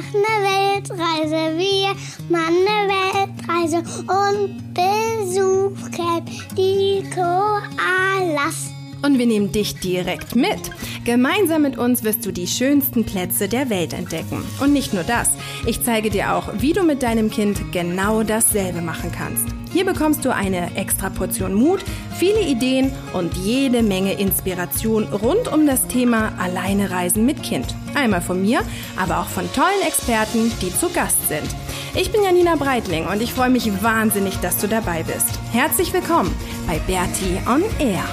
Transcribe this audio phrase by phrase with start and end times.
[0.00, 1.58] machen eine Weltreise.
[1.58, 1.94] Wir
[2.30, 6.24] machen eine Weltreise und besuchen
[6.56, 8.69] die Koalas.
[9.02, 10.70] Und wir nehmen dich direkt mit.
[11.04, 14.44] Gemeinsam mit uns wirst du die schönsten Plätze der Welt entdecken.
[14.60, 15.30] Und nicht nur das,
[15.66, 19.46] ich zeige dir auch, wie du mit deinem Kind genau dasselbe machen kannst.
[19.72, 21.84] Hier bekommst du eine extra Portion Mut,
[22.18, 27.74] viele Ideen und jede Menge Inspiration rund um das Thema Alleine reisen mit Kind.
[27.94, 28.62] Einmal von mir,
[28.96, 31.48] aber auch von tollen Experten, die zu Gast sind.
[31.94, 35.38] Ich bin Janina Breitling und ich freue mich wahnsinnig, dass du dabei bist.
[35.52, 36.34] Herzlich willkommen
[36.66, 38.04] bei Bertie on Air.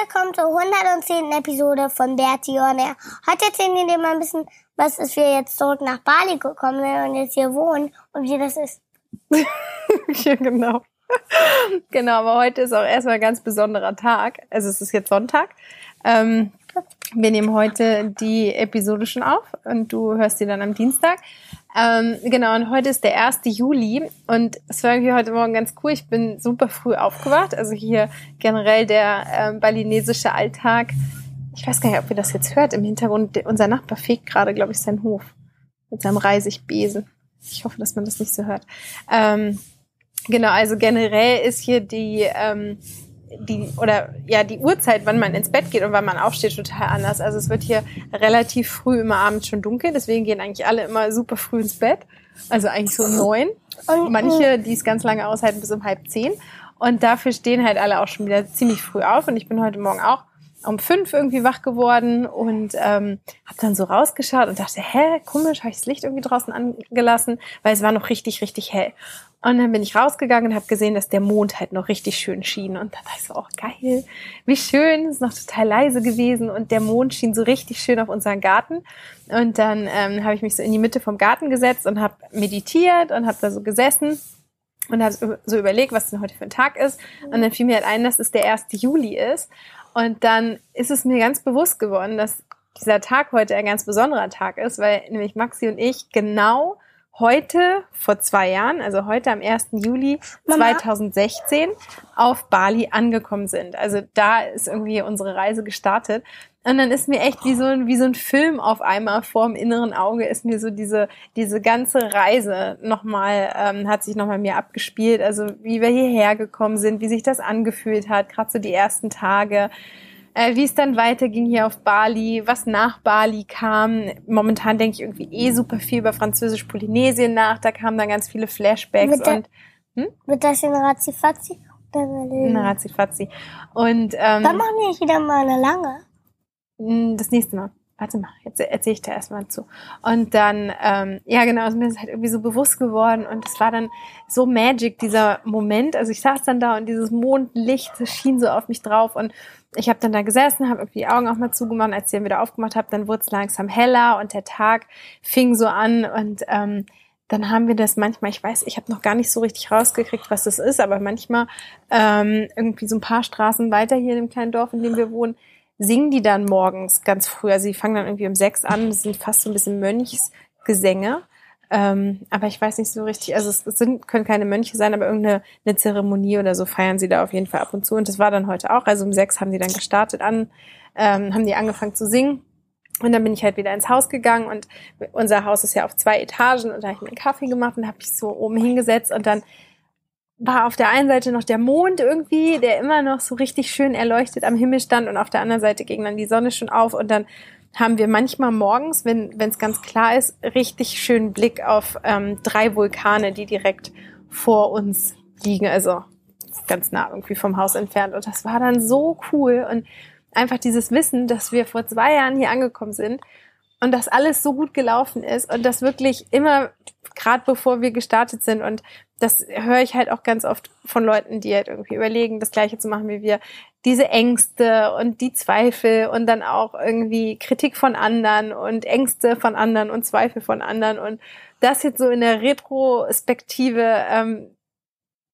[0.00, 1.32] Willkommen zur 110.
[1.32, 2.96] Episode von Bertie on Air.
[3.30, 4.46] Heute erzählen wir dir mal ein bisschen,
[4.76, 8.38] was ist, wir jetzt zurück nach Bali gekommen sind und jetzt hier wohnen und wie
[8.38, 8.80] das ist.
[10.24, 10.82] ja, genau.
[11.90, 14.40] genau, aber heute ist auch erstmal ein ganz besonderer Tag.
[14.48, 15.50] Also es ist jetzt Sonntag.
[16.04, 16.52] Ähm,
[17.14, 21.18] wir nehmen heute die Episode schon auf und du hörst sie dann am Dienstag.
[21.76, 23.40] Ähm, genau, und heute ist der 1.
[23.44, 25.92] Juli und es war irgendwie heute Morgen ganz cool.
[25.92, 27.54] Ich bin super früh aufgewacht.
[27.54, 30.92] Also hier generell der äh, balinesische Alltag.
[31.56, 32.72] Ich weiß gar nicht, ob ihr das jetzt hört.
[32.72, 35.22] Im Hintergrund, unser Nachbar fegt gerade, glaube ich, seinen Hof
[35.90, 37.06] mit seinem Reisigbesen.
[37.42, 38.66] Ich hoffe, dass man das nicht so hört.
[39.10, 39.58] Ähm,
[40.26, 42.78] genau, also generell ist hier die ähm,
[43.38, 46.88] die oder ja die Uhrzeit, wann man ins Bett geht und wann man aufsteht, total
[46.88, 47.20] anders.
[47.20, 51.12] Also es wird hier relativ früh immer abends schon dunkel, deswegen gehen eigentlich alle immer
[51.12, 52.00] super früh ins Bett.
[52.48, 53.48] Also eigentlich so um neun.
[53.86, 56.32] Und manche, die es ganz lange aushalten, bis um halb zehn.
[56.78, 59.28] Und dafür stehen halt alle auch schon wieder ziemlich früh auf.
[59.28, 60.24] Und ich bin heute Morgen auch
[60.64, 65.60] um fünf irgendwie wach geworden und ähm, habe dann so rausgeschaut und dachte, hä, komisch,
[65.60, 68.92] habe ich das Licht irgendwie draußen angelassen, weil es war noch richtig, richtig hell.
[69.44, 72.44] Und dann bin ich rausgegangen und habe gesehen, dass der Mond halt noch richtig schön
[72.44, 72.76] schien.
[72.76, 74.04] Und da dachte ich so, oh geil,
[74.46, 77.98] wie schön, es ist noch total leise gewesen und der Mond schien so richtig schön
[77.98, 78.84] auf unseren Garten.
[79.28, 82.14] Und dann ähm, habe ich mich so in die Mitte vom Garten gesetzt und habe
[82.30, 84.20] meditiert und habe da so gesessen
[84.88, 87.00] und habe so überlegt, was denn heute für ein Tag ist.
[87.24, 88.66] Und dann fiel mir halt ein, dass es der 1.
[88.70, 89.50] Juli ist.
[89.92, 92.44] Und dann ist es mir ganz bewusst geworden, dass
[92.80, 96.78] dieser Tag heute ein ganz besonderer Tag ist, weil nämlich Maxi und ich genau
[97.18, 99.68] heute vor zwei Jahren, also heute am 1.
[99.72, 100.78] Juli Mama.
[100.78, 101.70] 2016
[102.16, 103.76] auf Bali angekommen sind.
[103.76, 106.24] Also da ist irgendwie unsere Reise gestartet.
[106.64, 109.46] Und dann ist mir echt wie so ein, wie so ein Film auf einmal vor
[109.46, 114.38] dem inneren Auge ist mir so diese, diese ganze Reise nochmal, ähm, hat sich nochmal
[114.38, 115.20] mir abgespielt.
[115.20, 119.10] Also wie wir hierher gekommen sind, wie sich das angefühlt hat, gerade so die ersten
[119.10, 119.70] Tage
[120.34, 124.04] äh, wie es dann weiterging hier auf Bali, was nach Bali kam.
[124.26, 127.58] Momentan denke ich irgendwie eh super viel über Französisch-Polynesien nach.
[127.58, 129.48] Da kamen dann ganz viele Flashbacks mit und
[129.94, 130.08] hm?
[130.26, 131.60] Wird das in Razifazi?
[131.94, 133.28] In Razifazi.
[133.74, 136.06] Und ähm, dann machen wir wieder mal eine lange.
[136.78, 137.70] Hm, das nächste Mal.
[137.98, 139.66] Warte mal, jetzt erzähle ich da erstmal zu.
[140.02, 143.60] Und dann, ähm, ja genau, ist mir das halt irgendwie so bewusst geworden und es
[143.60, 143.90] war dann
[144.28, 145.94] so magic, dieser Moment.
[145.94, 149.32] Also ich saß dann da und dieses Mondlicht schien so auf mich drauf und
[149.76, 151.92] ich habe dann da gesessen, habe irgendwie die Augen auch mal zugemacht.
[151.92, 154.86] Als ich dann wieder aufgemacht habe, dann wurde es langsam heller und der Tag
[155.22, 156.86] fing so an und ähm,
[157.28, 160.30] dann haben wir das manchmal, ich weiß, ich habe noch gar nicht so richtig rausgekriegt,
[160.30, 161.46] was das ist, aber manchmal
[161.90, 165.10] ähm, irgendwie so ein paar Straßen weiter hier in dem kleinen Dorf, in dem wir
[165.10, 165.36] wohnen,
[165.82, 167.50] singen die dann morgens ganz früh.
[167.50, 171.22] Also die fangen dann irgendwie um sechs an, das sind fast so ein bisschen Mönchsgesänge.
[171.70, 175.06] Ähm, aber ich weiß nicht so richtig, also es sind, können keine Mönche sein, aber
[175.06, 177.94] irgendeine eine Zeremonie oder so feiern sie da auf jeden Fall ab und zu.
[177.94, 178.84] Und das war dann heute auch.
[178.84, 180.50] Also um sechs haben die dann gestartet an,
[180.94, 182.42] ähm, haben die angefangen zu singen.
[183.00, 184.68] Und dann bin ich halt wieder ins Haus gegangen und
[185.12, 187.78] unser Haus ist ja auf zwei Etagen und da habe ich mir einen Kaffee gemacht
[187.78, 189.42] und habe mich so oben hingesetzt und dann
[190.44, 193.94] war auf der einen Seite noch der Mond irgendwie, der immer noch so richtig schön
[193.94, 196.94] erleuchtet am Himmel stand und auf der anderen Seite ging dann die Sonne schon auf
[196.94, 197.26] und dann
[197.74, 202.74] haben wir manchmal morgens, wenn es ganz klar ist, richtig schönen Blick auf ähm, drei
[202.74, 203.92] Vulkane, die direkt
[204.28, 206.02] vor uns liegen, also
[206.66, 208.14] ganz nah irgendwie vom Haus entfernt.
[208.14, 209.86] Und das war dann so cool und
[210.32, 213.20] einfach dieses Wissen, dass wir vor zwei Jahren hier angekommen sind
[213.82, 216.70] und dass alles so gut gelaufen ist und das wirklich immer,
[217.16, 218.80] gerade bevor wir gestartet sind und
[219.18, 222.78] das höre ich halt auch ganz oft von Leuten, die halt irgendwie überlegen, das Gleiche
[222.78, 223.40] zu machen wie wir,
[223.84, 229.56] diese Ängste und die Zweifel und dann auch irgendwie Kritik von anderen und Ängste von
[229.56, 231.20] anderen und Zweifel von anderen und
[231.58, 234.56] das jetzt so in der Retrospektive ähm,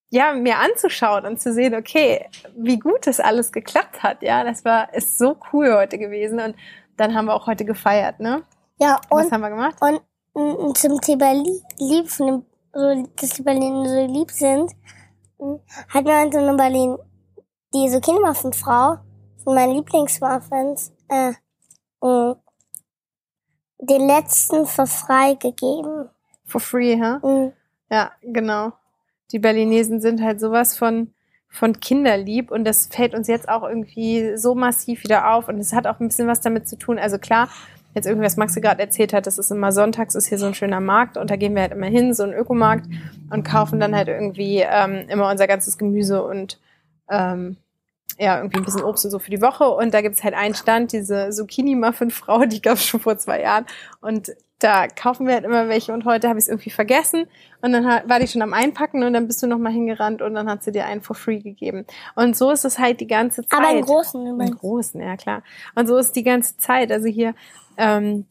[0.08, 2.24] ja mir anzuschauen und zu sehen, okay,
[2.56, 6.54] wie gut das alles geklappt hat, ja, das war ist so cool heute gewesen und
[6.98, 8.42] dann haben wir auch heute gefeiert, ne?
[8.78, 9.76] Ja, und was haben wir gemacht?
[9.80, 10.00] Und,
[10.32, 14.72] und zum Thema Lieb von dem so, dass die Berliner so lieb sind,
[15.38, 16.96] hm, hat mir so eine Berlin,
[17.74, 18.98] die Zucchini-Muffin-Frau,
[19.36, 21.32] sind meine Lieblingsmuffins, äh,
[22.00, 22.36] mh,
[23.80, 26.10] den letzten für frei gegeben.
[26.44, 27.18] For free, hä?
[27.22, 27.52] Mhm.
[27.90, 28.72] Ja, genau.
[29.32, 31.14] Die Berlinesen sind halt sowas von,
[31.48, 35.72] von kinderlieb und das fällt uns jetzt auch irgendwie so massiv wieder auf und es
[35.72, 36.98] hat auch ein bisschen was damit zu tun.
[36.98, 37.48] Also klar,
[37.94, 40.54] jetzt irgendwie, was Maxi gerade erzählt hat, das ist immer sonntags, ist hier so ein
[40.54, 42.86] schöner Markt und da gehen wir halt immer hin, so ein Ökomarkt
[43.30, 46.58] und kaufen dann halt irgendwie ähm, immer unser ganzes Gemüse und
[47.10, 47.56] ähm,
[48.18, 49.68] ja, irgendwie ein bisschen Obst und so für die Woche.
[49.68, 53.66] Und da gibt's halt einen Stand, diese Zucchini-Muffin-Frau, die gab's schon vor zwei Jahren.
[54.00, 55.92] Und da kaufen wir halt immer welche.
[55.92, 57.26] Und heute habe ich es irgendwie vergessen.
[57.62, 60.34] Und dann hat, war die schon am Einpacken und dann bist du nochmal hingerannt und
[60.34, 61.86] dann hat sie dir einen for free gegeben.
[62.16, 63.58] Und so ist es halt die ganze Zeit.
[63.58, 64.58] Aber im Großen übrigens.
[64.58, 65.42] Großen, ja klar.
[65.74, 66.90] Und so ist die ganze Zeit.
[66.90, 67.34] Also hier,
[67.76, 68.26] ähm,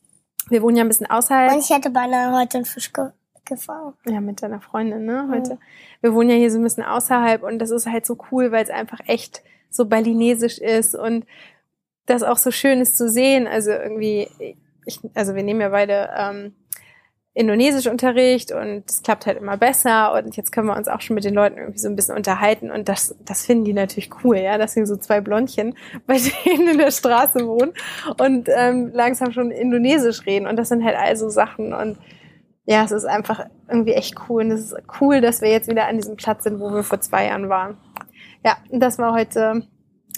[0.50, 1.53] wir wohnen ja ein bisschen außerhalb.
[1.53, 3.09] Und ich hätte beinahe heute einen Fisch ge
[3.45, 3.94] gefangen.
[4.06, 5.57] Ja, mit deiner Freundin, ne, heute.
[6.01, 8.62] Wir wohnen ja hier so ein bisschen außerhalb und das ist halt so cool, weil
[8.62, 11.25] es einfach echt so berlinesisch ist und
[12.06, 13.47] das auch so schön ist zu sehen.
[13.47, 14.27] Also irgendwie,
[14.88, 16.56] ich, also wir nehmen ja beide ähm,
[17.34, 21.13] Indonesisch Unterricht und es klappt halt immer besser und jetzt können wir uns auch schon
[21.13, 24.38] mit den Leuten irgendwie so ein bisschen unterhalten und das, das finden die natürlich cool,
[24.38, 25.75] ja, dass hier so zwei Blondchen
[26.07, 27.74] bei denen in der Straße wohnen
[28.18, 32.00] und ähm, langsam schon Indonesisch reden und das sind halt also Sachen und
[32.68, 34.44] ja, es ist einfach irgendwie echt cool.
[34.44, 37.00] Und es ist cool, dass wir jetzt wieder an diesem Platz sind, wo wir vor
[37.00, 37.78] zwei Jahren waren.
[38.45, 39.66] Ja, das war heute,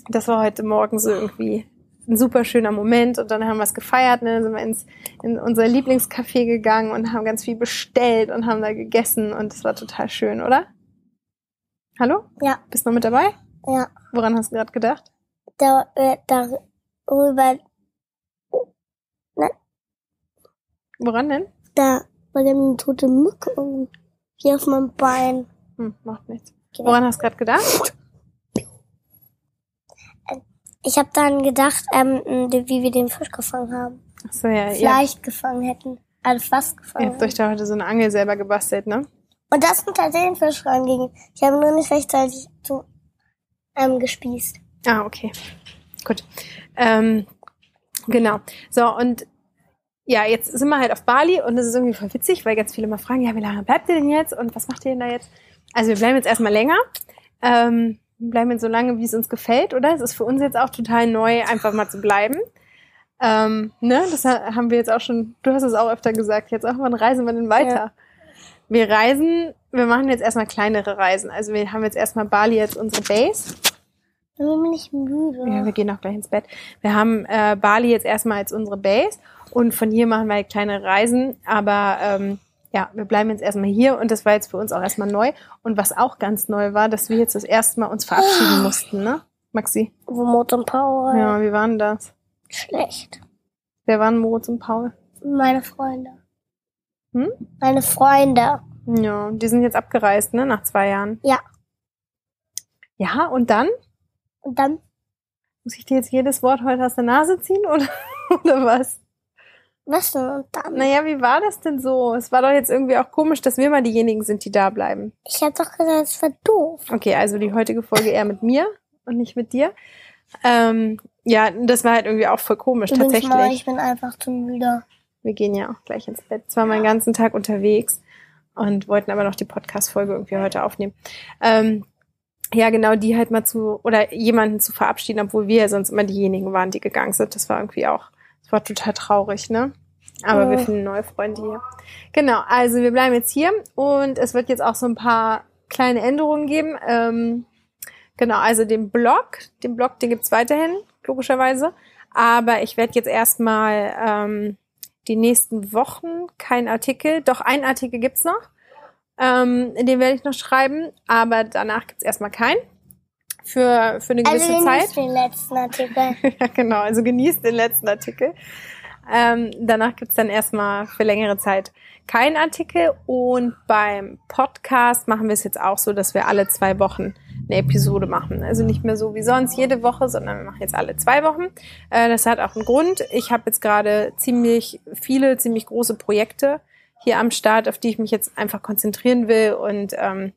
[0.10, 1.68] das war heute Morgen so irgendwie
[2.10, 3.18] ein super schöner Moment.
[3.20, 4.34] Und dann haben wir es gefeiert, ne?
[4.36, 4.86] Dann sind wir ins,
[5.24, 9.32] in unser Lieblingscafé gegangen und haben ganz viel bestellt und haben da gegessen.
[9.32, 10.66] Und es war total schön, oder?
[12.00, 12.26] Hallo?
[12.42, 13.34] Ja, Bist du noch mit dabei?
[13.68, 13.88] ja.
[14.12, 15.12] Woran hast du gerade gedacht?
[15.58, 17.58] Da, äh, darüber,
[21.02, 21.46] Woran denn?
[21.76, 22.02] da
[22.34, 25.46] war eine tote Mücke irgendwie auf meinem Bein.
[25.78, 26.54] Hm, macht nichts.
[26.78, 27.96] Woran hast du gerade gedacht?
[30.84, 34.04] Ich habe dann gedacht, ähm, wie wir den Fisch gefangen haben.
[34.28, 34.74] Ach so, ja, ja.
[34.74, 36.00] Vielleicht gefangen hätten.
[36.24, 37.10] Also fast Ihr gefangen.
[37.12, 39.06] habt euch da heute so eine Angel selber gebastelt, ne?
[39.52, 41.12] Und das sind tatsächlich Fisch ranging.
[41.36, 42.84] Ich habe nur nicht rechtzeitig zu,
[43.76, 44.58] ähm, gespießt.
[44.88, 45.32] Ah, okay.
[46.06, 46.24] Gut.
[46.78, 47.26] Ähm,
[48.08, 48.40] genau.
[48.70, 49.26] So, und
[50.06, 52.74] ja, jetzt sind wir halt auf Bali und das ist irgendwie voll witzig, weil ganz
[52.74, 55.00] viele mal fragen, ja, wie lange bleibt ihr denn jetzt und was macht ihr denn
[55.00, 55.30] da jetzt?
[55.74, 56.78] Also wir bleiben jetzt erstmal länger.
[57.42, 59.94] Ähm, bleiben jetzt so lange, wie es uns gefällt, oder?
[59.96, 62.36] Es ist für uns jetzt auch total neu, einfach mal zu bleiben.
[63.22, 66.52] Ähm, ne, das ha- haben wir jetzt auch schon, du hast es auch öfter gesagt,
[66.52, 67.76] jetzt auch, wann reisen wir denn weiter?
[67.76, 67.92] Ja.
[68.70, 71.30] Wir reisen, wir machen jetzt erstmal kleinere Reisen.
[71.30, 73.56] Also wir haben jetzt erstmal Bali jetzt unsere Base.
[74.34, 75.40] Ich bin nicht müde.
[75.48, 76.46] Ja, wir gehen auch gleich ins Bett.
[76.82, 79.18] Wir haben äh, Bali jetzt erstmal als unsere Base
[79.52, 81.36] und von hier machen wir halt kleine Reisen.
[81.46, 82.40] Aber ähm,
[82.72, 85.32] ja, wir bleiben jetzt erstmal hier und das war jetzt für uns auch erstmal neu.
[85.64, 89.04] Und was auch ganz neu war, dass wir jetzt das erste Mal uns verabschieden mussten,
[89.04, 89.22] ne?
[89.52, 89.92] Maxi?
[90.06, 91.16] Wo Mut und Power.
[91.16, 92.14] Ja, wie waren das?
[92.50, 93.20] Schlecht.
[93.86, 94.94] Wer waren Moritz und Paul?
[95.24, 96.12] Meine Freunde.
[97.14, 97.32] Hm?
[97.60, 98.62] Meine Freunde.
[98.86, 100.46] Ja, die sind jetzt abgereist, ne?
[100.46, 101.20] Nach zwei Jahren.
[101.24, 101.40] Ja.
[102.98, 103.68] Ja, und dann?
[104.42, 104.80] Und dann,
[105.64, 107.88] Muss ich dir jetzt jedes Wort heute aus der Nase ziehen oder,
[108.44, 109.02] oder was?
[109.90, 110.30] Was denn?
[110.30, 110.74] Und dann?
[110.76, 112.14] Naja, wie war das denn so?
[112.14, 115.14] Es war doch jetzt irgendwie auch komisch, dass wir mal diejenigen sind, die da bleiben.
[115.26, 116.82] Ich hab doch gesagt, es war doof.
[116.92, 118.68] Okay, also die heutige Folge eher mit mir
[119.06, 119.74] und nicht mit dir.
[120.44, 123.34] Ähm, ja, das war halt irgendwie auch voll komisch, Übrigens tatsächlich.
[123.34, 124.84] mal, ich bin einfach zu müde.
[125.22, 126.50] Wir gehen ja auch gleich ins Bett.
[126.50, 128.02] Zwar meinen ganzen Tag unterwegs
[128.56, 130.94] und wollten aber noch die Podcast-Folge irgendwie heute aufnehmen.
[131.42, 131.86] Ähm,
[132.54, 136.04] ja, genau, die halt mal zu, oder jemanden zu verabschieden, obwohl wir ja sonst immer
[136.04, 137.36] diejenigen waren, die gegangen sind.
[137.36, 138.12] Das war irgendwie auch,
[138.42, 139.72] das war total traurig, ne?
[140.24, 140.50] Aber Ja.
[140.52, 141.62] wir finden neue Freunde hier.
[142.14, 146.02] Genau, also wir bleiben jetzt hier und es wird jetzt auch so ein paar kleine
[146.02, 146.78] Änderungen geben.
[146.88, 147.46] Ähm,
[148.18, 151.74] genau, also den Blog, den Blog, den gibt's weiterhin, logischerweise.
[152.14, 154.58] Aber ich werde jetzt erstmal ähm,
[155.08, 158.42] die nächsten Wochen kein Artikel, doch ein Artikel gibt's noch.
[159.18, 162.60] Ähm, den werde ich noch schreiben, aber danach gibt's erstmal keinen.
[163.44, 164.82] Für, für eine Also gewisse den Zeit.
[164.82, 166.16] nicht den letzten Artikel.
[166.40, 166.82] ja, genau.
[166.82, 168.34] Also genießt den letzten Artikel.
[169.12, 171.72] Ähm, danach gibt's dann erstmal für längere Zeit
[172.08, 172.92] keinen Artikel.
[173.06, 177.14] Und beim Podcast machen wir es jetzt auch so, dass wir alle zwei Wochen
[177.48, 178.44] eine Episode machen.
[178.44, 181.48] Also nicht mehr so wie sonst jede Woche, sondern wir machen jetzt alle zwei Wochen.
[181.90, 183.04] Äh, das hat auch einen Grund.
[183.12, 186.62] Ich habe jetzt gerade ziemlich viele, ziemlich große Projekte
[187.04, 189.54] hier am Start, auf die ich mich jetzt einfach konzentrieren will.
[189.54, 190.34] Und ähm,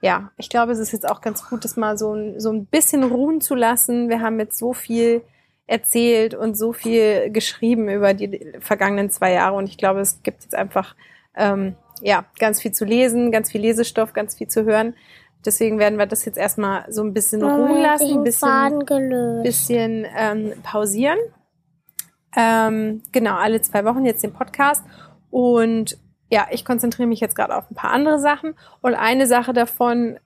[0.00, 3.04] ja, ich glaube, es ist jetzt auch ganz gut, das mal so, so ein bisschen
[3.04, 4.08] ruhen zu lassen.
[4.08, 5.22] Wir haben jetzt so viel
[5.70, 10.42] erzählt und so viel geschrieben über die vergangenen zwei Jahre und ich glaube, es gibt
[10.42, 10.96] jetzt einfach
[11.36, 14.94] ähm, ja, ganz viel zu lesen, ganz viel Lesestoff, ganz viel zu hören.
[15.44, 20.52] Deswegen werden wir das jetzt erstmal so ein bisschen ruhen lassen, ein bisschen, bisschen ähm,
[20.62, 21.18] pausieren.
[22.36, 24.84] Ähm, genau, alle zwei Wochen jetzt den Podcast.
[25.30, 25.98] Und
[26.30, 28.54] ja, ich konzentriere mich jetzt gerade auf ein paar andere Sachen.
[28.82, 30.18] Und eine Sache davon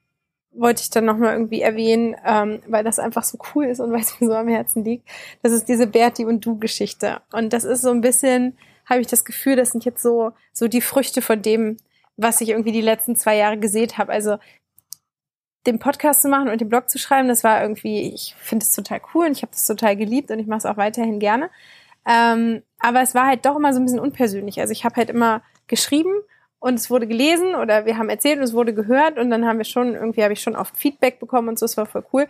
[0.56, 4.00] wollte ich dann nochmal irgendwie erwähnen, ähm, weil das einfach so cool ist und weil
[4.00, 5.08] es mir so am Herzen liegt.
[5.42, 7.20] Das ist diese Berti und du Geschichte.
[7.32, 8.56] Und das ist so ein bisschen,
[8.86, 11.76] habe ich das Gefühl, das sind jetzt so, so die Früchte von dem,
[12.16, 14.12] was ich irgendwie die letzten zwei Jahre gesehen habe.
[14.12, 14.38] Also
[15.66, 18.72] den Podcast zu machen und den Blog zu schreiben, das war irgendwie, ich finde es
[18.74, 21.50] total cool und ich habe das total geliebt und ich mache es auch weiterhin gerne.
[22.06, 24.60] Ähm, aber es war halt doch immer so ein bisschen unpersönlich.
[24.60, 26.12] Also ich habe halt immer geschrieben
[26.64, 29.58] und es wurde gelesen oder wir haben erzählt und es wurde gehört und dann haben
[29.58, 32.26] wir schon, irgendwie habe ich schon oft Feedback bekommen und so, es war voll cool.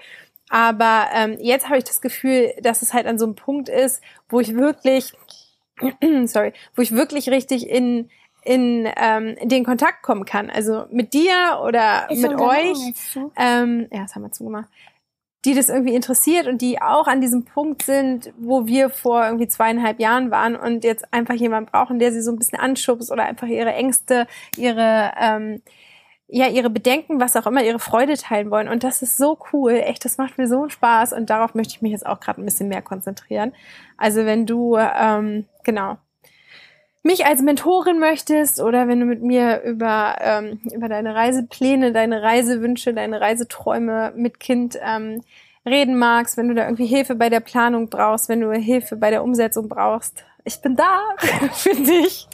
[0.49, 4.03] Aber ähm, jetzt habe ich das Gefühl, dass es halt an so einem Punkt ist,
[4.29, 5.13] wo ich wirklich,
[6.25, 8.11] sorry, wo ich wirklich richtig in
[8.45, 10.51] in ähm, den Kontakt kommen kann.
[10.51, 12.95] Also mit dir oder Ist mit Raum euch.
[13.37, 14.69] Ähm, ja, das haben wir zugemacht.
[15.45, 19.49] Die das irgendwie interessiert und die auch an diesem Punkt sind, wo wir vor irgendwie
[19.49, 23.25] zweieinhalb Jahren waren und jetzt einfach jemand brauchen, der sie so ein bisschen anschubst oder
[23.25, 25.61] einfach ihre Ängste, ihre ähm,
[26.27, 28.69] ja, ihre Bedenken, was auch immer, ihre Freude teilen wollen.
[28.69, 29.73] Und das ist so cool.
[29.73, 31.13] Echt, das macht mir so einen Spaß.
[31.13, 33.53] Und darauf möchte ich mich jetzt auch gerade ein bisschen mehr konzentrieren.
[33.99, 35.99] Also wenn du, ähm, genau,
[37.05, 42.23] mich als Mentorin möchtest oder wenn du mit mir über, ähm, über deine Reisepläne, deine
[42.23, 45.21] Reisewünsche, deine Reiseträume mit Kind ähm,
[45.67, 49.11] reden magst, wenn du da irgendwie Hilfe bei der Planung brauchst, wenn du Hilfe bei
[49.11, 51.01] der Umsetzung brauchst, ich bin da
[51.53, 52.27] für dich.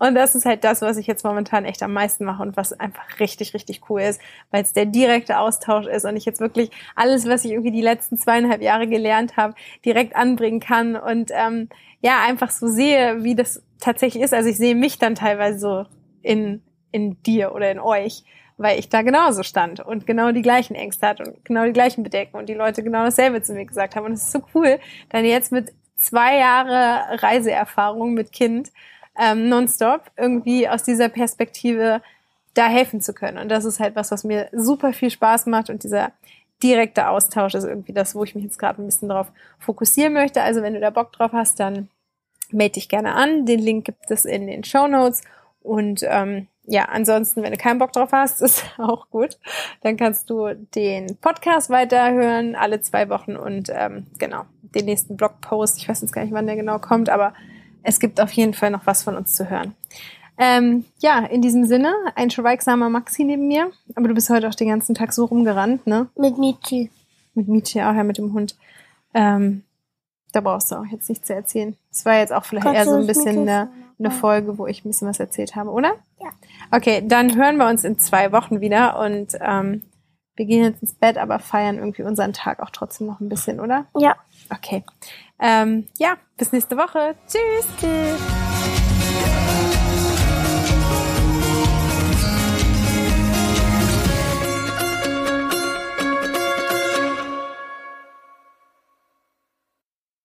[0.00, 2.72] Und das ist halt das, was ich jetzt momentan echt am meisten mache und was
[2.72, 6.70] einfach richtig, richtig cool ist, weil es der direkte Austausch ist und ich jetzt wirklich
[6.96, 9.54] alles, was ich irgendwie die letzten zweieinhalb Jahre gelernt habe,
[9.84, 11.68] direkt anbringen kann und ähm,
[12.04, 14.34] ja, einfach so sehe, wie das tatsächlich ist.
[14.34, 15.86] Also ich sehe mich dann teilweise so
[16.20, 18.24] in, in dir oder in euch,
[18.58, 22.02] weil ich da genauso stand und genau die gleichen Ängste hatte und genau die gleichen
[22.02, 24.04] Bedenken und die Leute genau dasselbe zu mir gesagt haben.
[24.04, 28.70] Und es ist so cool, dann jetzt mit zwei Jahre Reiseerfahrung mit Kind
[29.18, 32.02] ähm, nonstop irgendwie aus dieser Perspektive
[32.52, 33.38] da helfen zu können.
[33.38, 36.12] Und das ist halt was, was mir super viel Spaß macht und dieser
[36.62, 40.42] direkte Austausch ist irgendwie das, wo ich mich jetzt gerade ein bisschen drauf fokussieren möchte.
[40.42, 41.88] Also wenn du da Bock drauf hast, dann
[42.50, 43.46] melde dich gerne an.
[43.46, 45.22] Den Link gibt es in den Show Notes.
[45.62, 49.38] Und ähm, ja, ansonsten, wenn du keinen Bock drauf hast, ist auch gut.
[49.82, 55.78] Dann kannst du den Podcast weiterhören, alle zwei Wochen und ähm, genau, den nächsten Blogpost.
[55.78, 57.34] Ich weiß jetzt gar nicht, wann der genau kommt, aber
[57.82, 59.74] es gibt auf jeden Fall noch was von uns zu hören.
[60.36, 63.70] Ähm, ja, in diesem Sinne, ein schweigsamer Maxi neben mir.
[63.94, 66.08] Aber du bist heute auch den ganzen Tag so rumgerannt, ne?
[66.16, 66.90] Mit Michi.
[67.34, 68.56] Mit Mietje auch, ja, mit dem Hund.
[69.12, 69.62] Ähm,
[70.32, 71.76] da brauchst du auch jetzt nichts zu erzählen.
[71.90, 74.10] Es war jetzt auch vielleicht Kannst eher so ein bisschen eine, eine?
[74.10, 75.94] Folge, wo ich ein bisschen was erzählt habe, oder?
[76.20, 76.30] Ja.
[76.72, 79.82] Okay, dann hören wir uns in zwei Wochen wieder und ähm,
[80.36, 83.60] wir gehen jetzt ins Bett, aber feiern irgendwie unseren Tag auch trotzdem noch ein bisschen,
[83.60, 83.86] oder?
[83.96, 84.16] Ja.
[84.50, 84.82] Okay.
[85.38, 87.14] Ähm, ja, bis nächste Woche.
[87.28, 87.66] Tschüss.
[87.78, 88.43] Tschüss.